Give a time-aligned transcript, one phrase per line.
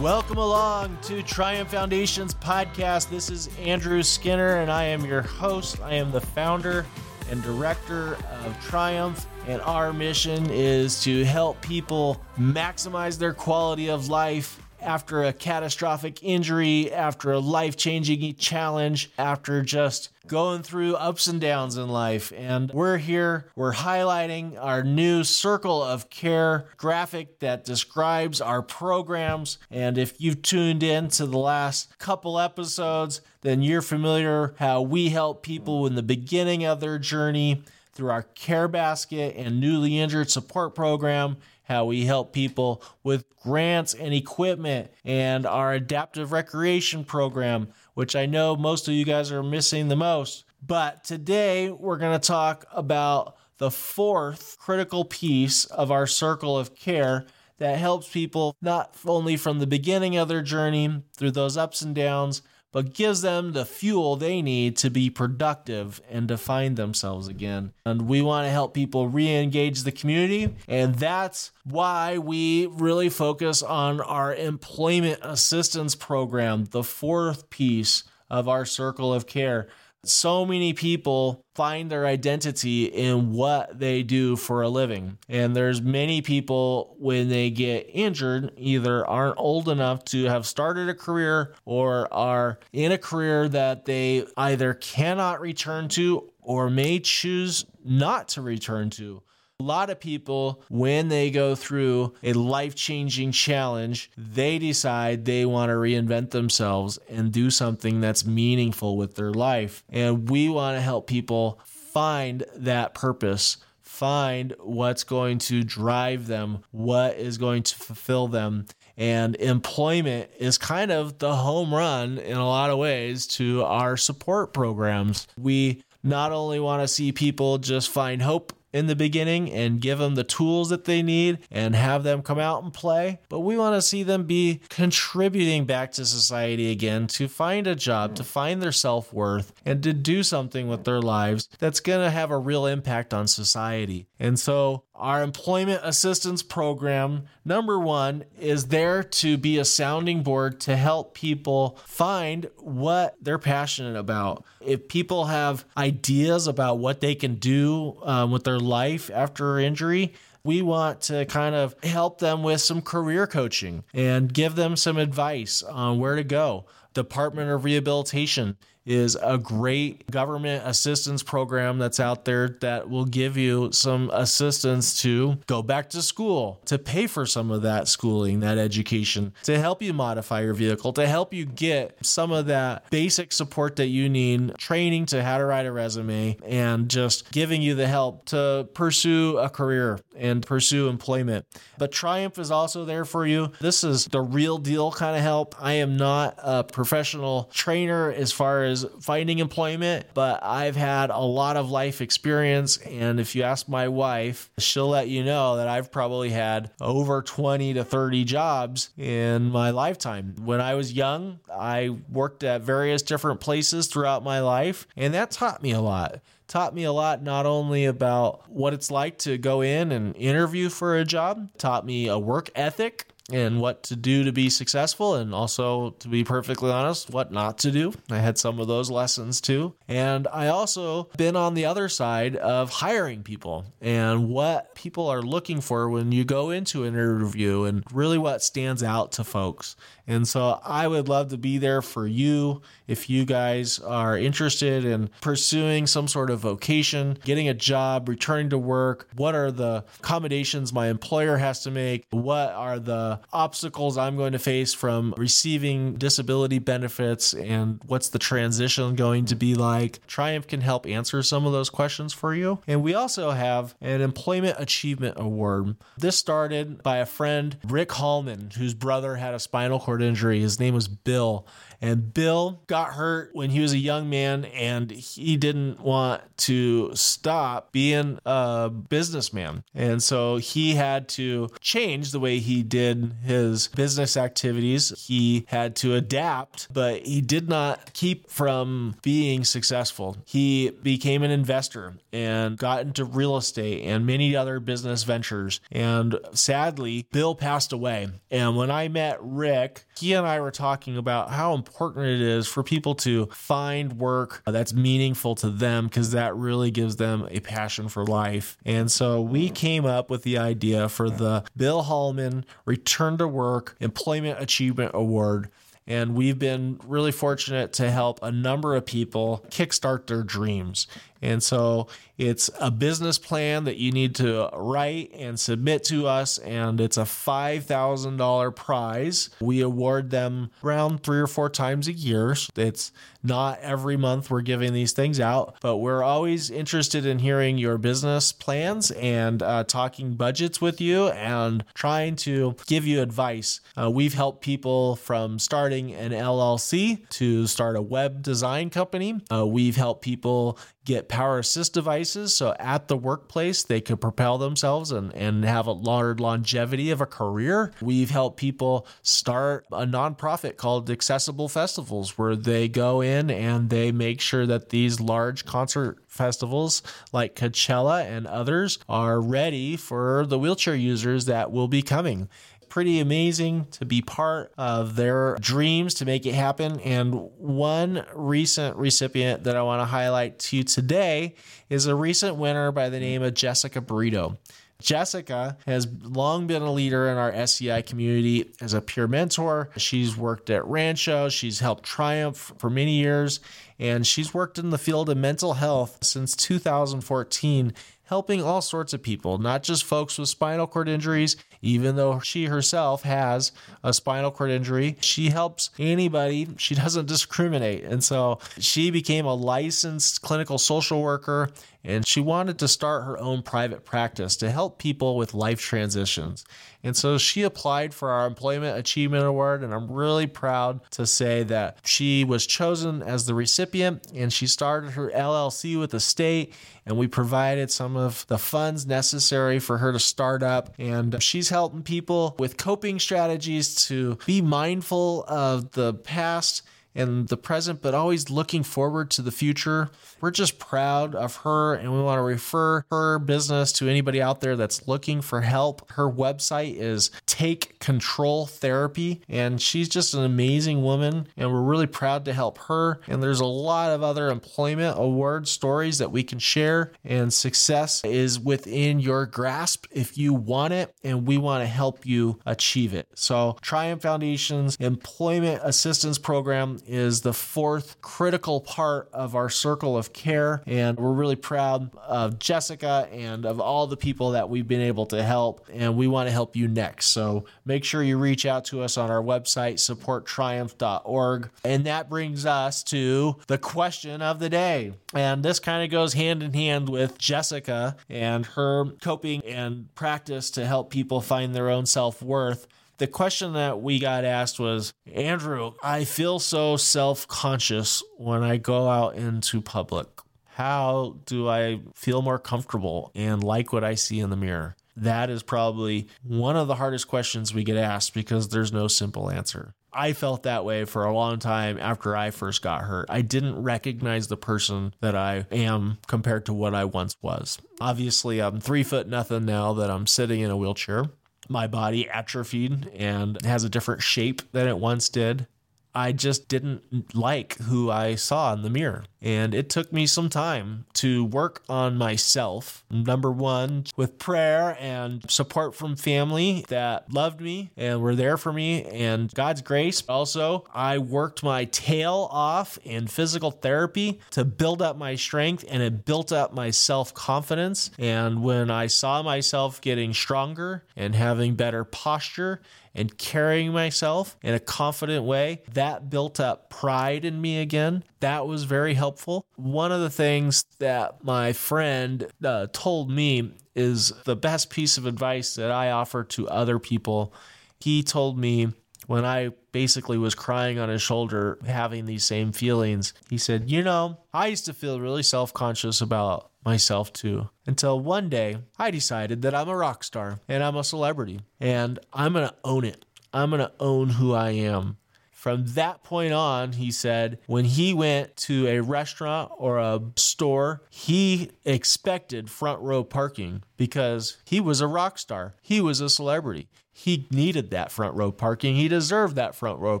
[0.00, 3.10] Welcome along to Triumph Foundations podcast.
[3.10, 5.80] This is Andrew Skinner, and I am your host.
[5.80, 6.86] I am the founder
[7.28, 8.14] and director
[8.44, 15.24] of Triumph, and our mission is to help people maximize their quality of life after
[15.24, 21.76] a catastrophic injury, after a life changing challenge, after just going through ups and downs
[21.76, 22.32] in life.
[22.36, 29.58] And we're here, we're highlighting our new Circle of Care graphic that describes our programs.
[29.70, 35.08] And if you've tuned in to the last couple episodes, then you're familiar how we
[35.08, 40.30] help people in the beginning of their journey through our Care Basket and newly injured
[40.30, 41.36] support program
[41.68, 48.26] how we help people with grants and equipment and our adaptive recreation program, which I
[48.26, 50.44] know most of you guys are missing the most.
[50.66, 56.74] But today we're going to talk about the fourth critical piece of our circle of
[56.74, 57.26] care
[57.58, 61.94] that helps people not only from the beginning of their journey through those ups and
[61.94, 62.40] downs,
[62.72, 67.72] but gives them the fuel they need to be productive and to find themselves again.
[67.84, 70.54] And we want to help people re engage the community.
[70.66, 78.48] And that's why we really focus on our employment assistance program, the fourth piece of
[78.48, 79.68] our circle of care
[80.08, 85.18] so many people find their identity in what they do for a living.
[85.28, 90.88] And there's many people when they get injured either aren't old enough to have started
[90.88, 96.98] a career or are in a career that they either cannot return to or may
[96.98, 99.22] choose not to return to.
[99.60, 105.44] A lot of people, when they go through a life changing challenge, they decide they
[105.44, 109.82] want to reinvent themselves and do something that's meaningful with their life.
[109.88, 116.62] And we want to help people find that purpose find what's going to drive them,
[116.70, 118.64] what is going to fulfill them.
[118.96, 123.96] And employment is kind of the home run in a lot of ways to our
[123.96, 125.26] support programs.
[125.36, 129.98] We not only want to see people just find hope in the beginning and give
[129.98, 133.18] them the tools that they need and have them come out and play.
[133.28, 137.74] But we want to see them be contributing back to society again to find a
[137.74, 142.04] job, to find their self worth, and to do something with their lives that's going
[142.04, 144.06] to have a real impact on society.
[144.20, 150.60] And so our employment assistance program, number one, is there to be a sounding board
[150.60, 154.44] to help people find what they're passionate about.
[154.60, 160.14] If people have ideas about what they can do um, with their life after injury,
[160.44, 164.96] we want to kind of help them with some career coaching and give them some
[164.96, 166.66] advice on where to go.
[166.94, 168.56] Department of Rehabilitation
[168.86, 175.02] is a great government assistance program that's out there that will give you some assistance
[175.02, 179.58] to go back to school, to pay for some of that schooling, that education, to
[179.58, 183.88] help you modify your vehicle, to help you get some of that basic support that
[183.88, 188.24] you need, training to how to write a resume, and just giving you the help
[188.26, 191.46] to pursue a career and pursue employment.
[191.78, 193.52] But Triumph is also there for you.
[193.60, 195.54] This is the real deal kind of help.
[195.60, 201.18] I am not a professional trainer as far as finding employment, but I've had a
[201.18, 202.76] lot of life experience.
[202.78, 207.22] And if you ask my wife, she'll let you know that I've probably had over
[207.22, 210.34] 20 to 30 jobs in my lifetime.
[210.44, 215.30] When I was young, I worked at various different places throughout my life, and that
[215.30, 219.36] taught me a lot taught me a lot not only about what it's like to
[219.36, 223.96] go in and interview for a job, taught me a work ethic and what to
[223.96, 228.18] do to be successful and also to be perfectly honest what not to do i
[228.18, 232.70] had some of those lessons too and i also been on the other side of
[232.70, 237.84] hiring people and what people are looking for when you go into an interview and
[237.92, 239.76] really what stands out to folks
[240.08, 244.86] and so I would love to be there for you if you guys are interested
[244.86, 249.06] in pursuing some sort of vocation, getting a job, returning to work.
[249.14, 252.06] What are the accommodations my employer has to make?
[252.10, 257.34] What are the obstacles I'm going to face from receiving disability benefits?
[257.34, 260.06] And what's the transition going to be like?
[260.06, 262.60] Triumph can help answer some of those questions for you.
[262.66, 265.76] And we also have an Employment Achievement Award.
[265.96, 270.40] This started by a friend, Rick Hallman, whose brother had a spinal cord injury.
[270.40, 271.46] His name was Bill.
[271.80, 276.94] And Bill got hurt when he was a young man and he didn't want to
[276.94, 279.62] stop being a businessman.
[279.74, 285.06] And so he had to change the way he did his business activities.
[285.06, 290.16] He had to adapt, but he did not keep from being successful.
[290.26, 295.60] He became an investor and got into real estate and many other business ventures.
[295.70, 298.08] And sadly, Bill passed away.
[298.30, 302.46] And when I met Rick, he and I were talking about how important it is
[302.46, 307.40] for people to find work that's meaningful to them because that really gives them a
[307.40, 308.56] passion for life.
[308.64, 313.76] And so we came up with the idea for the Bill Hallman Return to Work
[313.80, 315.48] Employment Achievement Award
[315.88, 320.86] and we've been really fortunate to help a number of people kickstart their dreams.
[321.20, 326.38] And so it's a business plan that you need to write and submit to us,
[326.38, 329.30] and it's a $5,000 prize.
[329.40, 332.36] We award them around three or four times a year.
[332.56, 332.92] It's
[333.22, 337.78] not every month we're giving these things out, but we're always interested in hearing your
[337.78, 343.60] business plans and uh, talking budgets with you and trying to give you advice.
[343.80, 349.20] Uh, we've helped people from starting an LLC to start a web design company.
[349.32, 354.38] Uh, we've helped people get power assist devices so at the workplace they could propel
[354.38, 357.72] themselves and, and have a large longevity of a career.
[357.82, 363.92] We've helped people start a nonprofit called Accessible Festivals where they go in and they
[363.92, 366.82] make sure that these large concert festivals
[367.12, 372.30] like Coachella and others are ready for the wheelchair users that will be coming
[372.68, 376.80] pretty amazing to be part of their dreams to make it happen.
[376.80, 381.34] And one recent recipient that I want to highlight to you today
[381.68, 384.36] is a recent winner by the name of Jessica Burrito.
[384.80, 389.70] Jessica has long been a leader in our SCI community as a peer mentor.
[389.76, 393.40] She's worked at Rancho, she's helped Triumph for many years,
[393.80, 397.74] and she's worked in the field of mental health since 2014
[398.08, 402.46] helping all sorts of people, not just folks with spinal cord injuries, even though she
[402.46, 403.52] herself has
[403.84, 404.96] a spinal cord injury.
[405.00, 407.84] She helps anybody, she doesn't discriminate.
[407.84, 411.50] And so she became a licensed clinical social worker
[411.88, 416.44] and she wanted to start her own private practice to help people with life transitions.
[416.84, 421.44] And so she applied for our Employment Achievement Award, and I'm really proud to say
[421.44, 426.54] that she was chosen as the recipient and she started her LLC with the state.
[426.84, 430.74] And we provided some of the funds necessary for her to start up.
[430.78, 436.62] And she's helping people with coping strategies to be mindful of the past
[436.94, 439.90] and the present, but always looking forward to the future.
[440.20, 444.40] We're just proud of her and we want to refer her business to anybody out
[444.40, 445.90] there that's looking for help.
[445.92, 451.86] Her website is Take Control Therapy, and she's just an amazing woman, and we're really
[451.86, 453.00] proud to help her.
[453.06, 458.02] And there's a lot of other employment award stories that we can share, and success
[458.04, 462.94] is within your grasp if you want it, and we want to help you achieve
[462.94, 463.08] it.
[463.14, 470.12] So, Triumph Foundation's Employment Assistance Program is the fourth critical part of our circle of
[470.12, 470.62] care.
[470.66, 475.06] And we're really proud of Jessica and of all the people that we've been able
[475.06, 475.66] to help.
[475.72, 477.06] And we want to help you next.
[477.06, 481.50] So make sure you reach out to us on our website, supporttriumph.org.
[481.64, 484.92] And that brings us to the question of the day.
[485.14, 490.50] And this kind of goes hand in hand with Jessica and her coping and practice
[490.52, 492.66] to help people find their own self worth
[492.98, 498.56] the question that we got asked was Andrew, I feel so self conscious when I
[498.56, 500.08] go out into public.
[500.46, 504.76] How do I feel more comfortable and like what I see in the mirror?
[504.96, 509.30] That is probably one of the hardest questions we get asked because there's no simple
[509.30, 509.74] answer.
[509.92, 513.06] I felt that way for a long time after I first got hurt.
[513.08, 517.58] I didn't recognize the person that I am compared to what I once was.
[517.80, 521.06] Obviously, I'm three foot nothing now that I'm sitting in a wheelchair
[521.48, 525.46] my body atrophied and has a different shape than it once did.
[525.94, 529.04] I just didn't like who I saw in the mirror.
[529.20, 532.84] And it took me some time to work on myself.
[532.90, 538.52] Number one, with prayer and support from family that loved me and were there for
[538.52, 540.02] me, and God's grace.
[540.08, 545.82] Also, I worked my tail off in physical therapy to build up my strength and
[545.82, 547.90] it built up my self confidence.
[547.98, 552.60] And when I saw myself getting stronger and having better posture,
[552.98, 558.02] and carrying myself in a confident way, that built up pride in me again.
[558.20, 559.46] That was very helpful.
[559.56, 565.06] One of the things that my friend uh, told me is the best piece of
[565.06, 567.32] advice that I offer to other people.
[567.80, 568.72] He told me,
[569.08, 573.14] when I basically was crying on his shoulder, having these same feelings.
[573.30, 577.48] He said, You know, I used to feel really self conscious about myself too.
[577.66, 581.98] Until one day, I decided that I'm a rock star and I'm a celebrity and
[582.12, 583.04] I'm going to own it.
[583.32, 584.98] I'm going to own who I am.
[585.38, 590.82] From that point on, he said, when he went to a restaurant or a store,
[590.90, 595.54] he expected front row parking because he was a rock star.
[595.62, 596.66] He was a celebrity.
[596.98, 598.74] He needed that front row parking.
[598.74, 600.00] He deserved that front row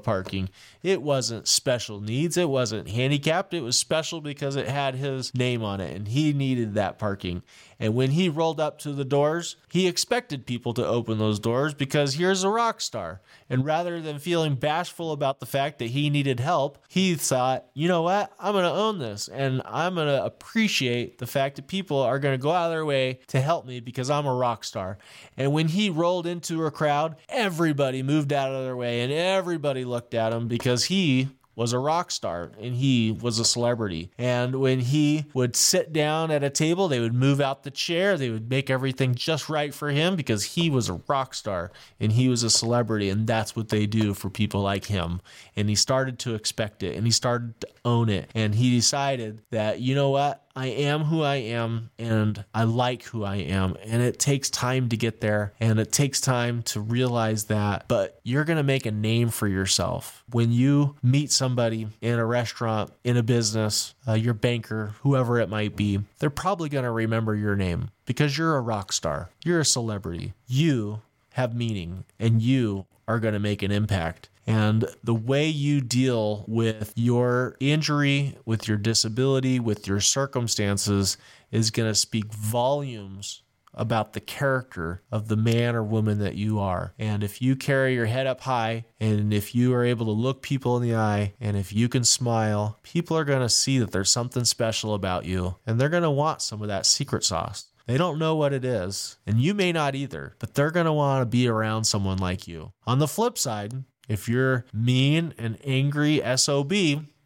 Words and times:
parking. 0.00 0.48
It 0.82 1.00
wasn't 1.00 1.46
special 1.46 2.00
needs. 2.00 2.36
It 2.36 2.48
wasn't 2.48 2.88
handicapped. 2.88 3.54
It 3.54 3.60
was 3.60 3.78
special 3.78 4.20
because 4.20 4.56
it 4.56 4.66
had 4.66 4.96
his 4.96 5.32
name 5.32 5.62
on 5.62 5.80
it 5.80 5.94
and 5.94 6.08
he 6.08 6.32
needed 6.32 6.74
that 6.74 6.98
parking. 6.98 7.44
And 7.78 7.94
when 7.94 8.10
he 8.10 8.28
rolled 8.28 8.58
up 8.58 8.80
to 8.80 8.92
the 8.92 9.04
doors, 9.04 9.54
he 9.70 9.86
expected 9.86 10.44
people 10.44 10.74
to 10.74 10.84
open 10.84 11.18
those 11.18 11.38
doors 11.38 11.72
because 11.72 12.14
here's 12.14 12.42
a 12.42 12.48
rock 12.48 12.80
star. 12.80 13.20
And 13.48 13.64
rather 13.64 14.00
than 14.00 14.18
feeling 14.18 14.56
bashful 14.56 15.12
about 15.12 15.38
the 15.38 15.46
fact 15.46 15.78
that 15.78 15.90
he 15.90 16.10
needed 16.10 16.40
help, 16.40 16.78
he 16.88 17.14
thought, 17.14 17.66
you 17.74 17.86
know 17.86 18.02
what? 18.02 18.32
I'm 18.40 18.52
going 18.52 18.64
to 18.64 18.70
own 18.72 18.98
this 18.98 19.28
and 19.28 19.62
I'm 19.64 19.94
going 19.94 20.08
to 20.08 20.24
appreciate 20.24 21.18
the 21.18 21.28
fact 21.28 21.54
that 21.56 21.68
people 21.68 22.00
are 22.00 22.18
going 22.18 22.36
to 22.36 22.42
go 22.42 22.50
out 22.50 22.66
of 22.66 22.72
their 22.72 22.84
way 22.84 23.20
to 23.28 23.40
help 23.40 23.66
me 23.66 23.78
because 23.78 24.10
I'm 24.10 24.26
a 24.26 24.34
rock 24.34 24.64
star. 24.64 24.98
And 25.36 25.52
when 25.52 25.68
he 25.68 25.90
rolled 25.90 26.26
into 26.26 26.66
a 26.66 26.72
crowd, 26.72 26.87
everybody 27.28 28.02
moved 28.02 28.32
out 28.32 28.52
of 28.52 28.64
their 28.64 28.76
way 28.76 29.00
and 29.02 29.12
everybody 29.12 29.84
looked 29.84 30.14
at 30.14 30.32
him 30.32 30.48
because 30.48 30.84
he 30.84 31.28
was 31.58 31.72
a 31.72 31.78
rock 31.78 32.08
star 32.12 32.52
and 32.60 32.76
he 32.76 33.10
was 33.10 33.40
a 33.40 33.44
celebrity. 33.44 34.12
And 34.16 34.60
when 34.60 34.78
he 34.78 35.24
would 35.34 35.56
sit 35.56 35.92
down 35.92 36.30
at 36.30 36.44
a 36.44 36.50
table, 36.50 36.86
they 36.86 37.00
would 37.00 37.14
move 37.14 37.40
out 37.40 37.64
the 37.64 37.72
chair. 37.72 38.16
They 38.16 38.30
would 38.30 38.48
make 38.48 38.70
everything 38.70 39.16
just 39.16 39.48
right 39.48 39.74
for 39.74 39.90
him 39.90 40.14
because 40.14 40.44
he 40.44 40.70
was 40.70 40.88
a 40.88 41.00
rock 41.08 41.34
star 41.34 41.72
and 41.98 42.12
he 42.12 42.28
was 42.28 42.44
a 42.44 42.50
celebrity. 42.50 43.10
And 43.10 43.26
that's 43.26 43.56
what 43.56 43.70
they 43.70 43.86
do 43.86 44.14
for 44.14 44.30
people 44.30 44.60
like 44.60 44.84
him. 44.84 45.20
And 45.56 45.68
he 45.68 45.74
started 45.74 46.20
to 46.20 46.36
expect 46.36 46.84
it 46.84 46.94
and 46.94 47.04
he 47.04 47.10
started 47.10 47.60
to 47.62 47.68
own 47.84 48.08
it. 48.08 48.30
And 48.36 48.54
he 48.54 48.70
decided 48.70 49.42
that, 49.50 49.80
you 49.80 49.96
know 49.96 50.10
what? 50.10 50.44
I 50.58 50.66
am 50.66 51.04
who 51.04 51.22
I 51.22 51.36
am 51.36 51.90
and 52.00 52.44
I 52.52 52.64
like 52.64 53.04
who 53.04 53.22
I 53.22 53.36
am. 53.36 53.76
And 53.84 54.02
it 54.02 54.18
takes 54.18 54.50
time 54.50 54.88
to 54.88 54.96
get 54.96 55.20
there 55.20 55.52
and 55.60 55.78
it 55.78 55.92
takes 55.92 56.20
time 56.20 56.62
to 56.64 56.80
realize 56.80 57.44
that. 57.44 57.84
But 57.86 58.18
you're 58.24 58.42
going 58.42 58.56
to 58.56 58.64
make 58.64 58.84
a 58.84 58.90
name 58.90 59.28
for 59.28 59.46
yourself. 59.46 60.24
When 60.32 60.50
you 60.50 60.96
meet 61.00 61.30
somebody 61.30 61.86
in 62.00 62.18
a 62.18 62.26
restaurant, 62.26 62.90
in 63.04 63.16
a 63.16 63.22
business, 63.22 63.94
uh, 64.08 64.14
your 64.14 64.34
banker, 64.34 64.94
whoever 65.02 65.38
it 65.38 65.48
might 65.48 65.76
be, 65.76 66.00
they're 66.18 66.28
probably 66.28 66.68
going 66.68 66.82
to 66.84 66.90
remember 66.90 67.36
your 67.36 67.54
name 67.54 67.90
because 68.04 68.36
you're 68.36 68.56
a 68.56 68.60
rock 68.60 68.92
star. 68.92 69.30
You're 69.44 69.60
a 69.60 69.64
celebrity. 69.64 70.34
You 70.48 71.02
have 71.34 71.54
meaning 71.54 72.04
and 72.18 72.42
you 72.42 72.86
are 73.06 73.20
going 73.20 73.34
to 73.34 73.38
make 73.38 73.62
an 73.62 73.70
impact. 73.70 74.28
And 74.48 74.86
the 75.04 75.14
way 75.14 75.46
you 75.46 75.82
deal 75.82 76.46
with 76.48 76.94
your 76.96 77.58
injury, 77.60 78.38
with 78.46 78.66
your 78.66 78.78
disability, 78.78 79.60
with 79.60 79.86
your 79.86 80.00
circumstances 80.00 81.18
is 81.50 81.70
going 81.70 81.90
to 81.90 81.94
speak 81.94 82.32
volumes 82.32 83.42
about 83.74 84.14
the 84.14 84.20
character 84.20 85.02
of 85.12 85.28
the 85.28 85.36
man 85.36 85.76
or 85.76 85.82
woman 85.82 86.18
that 86.20 86.34
you 86.34 86.58
are. 86.58 86.94
And 86.98 87.22
if 87.22 87.42
you 87.42 87.56
carry 87.56 87.92
your 87.92 88.06
head 88.06 88.26
up 88.26 88.40
high 88.40 88.86
and 88.98 89.34
if 89.34 89.54
you 89.54 89.74
are 89.74 89.84
able 89.84 90.06
to 90.06 90.12
look 90.12 90.40
people 90.40 90.78
in 90.78 90.82
the 90.82 90.96
eye 90.96 91.34
and 91.38 91.54
if 91.54 91.70
you 91.70 91.86
can 91.90 92.02
smile, 92.02 92.78
people 92.82 93.18
are 93.18 93.26
going 93.26 93.42
to 93.42 93.50
see 93.50 93.78
that 93.78 93.92
there's 93.92 94.10
something 94.10 94.46
special 94.46 94.94
about 94.94 95.26
you 95.26 95.56
and 95.66 95.78
they're 95.78 95.90
going 95.90 96.02
to 96.02 96.10
want 96.10 96.40
some 96.40 96.62
of 96.62 96.68
that 96.68 96.86
secret 96.86 97.22
sauce. 97.22 97.66
They 97.86 97.98
don't 97.98 98.18
know 98.18 98.34
what 98.34 98.52
it 98.52 98.66
is, 98.66 99.16
and 99.26 99.40
you 99.40 99.54
may 99.54 99.72
not 99.72 99.94
either, 99.94 100.34
but 100.38 100.52
they're 100.52 100.70
going 100.70 100.84
to 100.84 100.92
want 100.92 101.22
to 101.22 101.26
be 101.26 101.48
around 101.48 101.84
someone 101.84 102.18
like 102.18 102.46
you. 102.46 102.72
On 102.86 102.98
the 102.98 103.08
flip 103.08 103.38
side, 103.38 103.82
if 104.08 104.28
you're 104.28 104.64
mean 104.72 105.34
and 105.38 105.58
angry 105.64 106.20
SOB, 106.36 106.72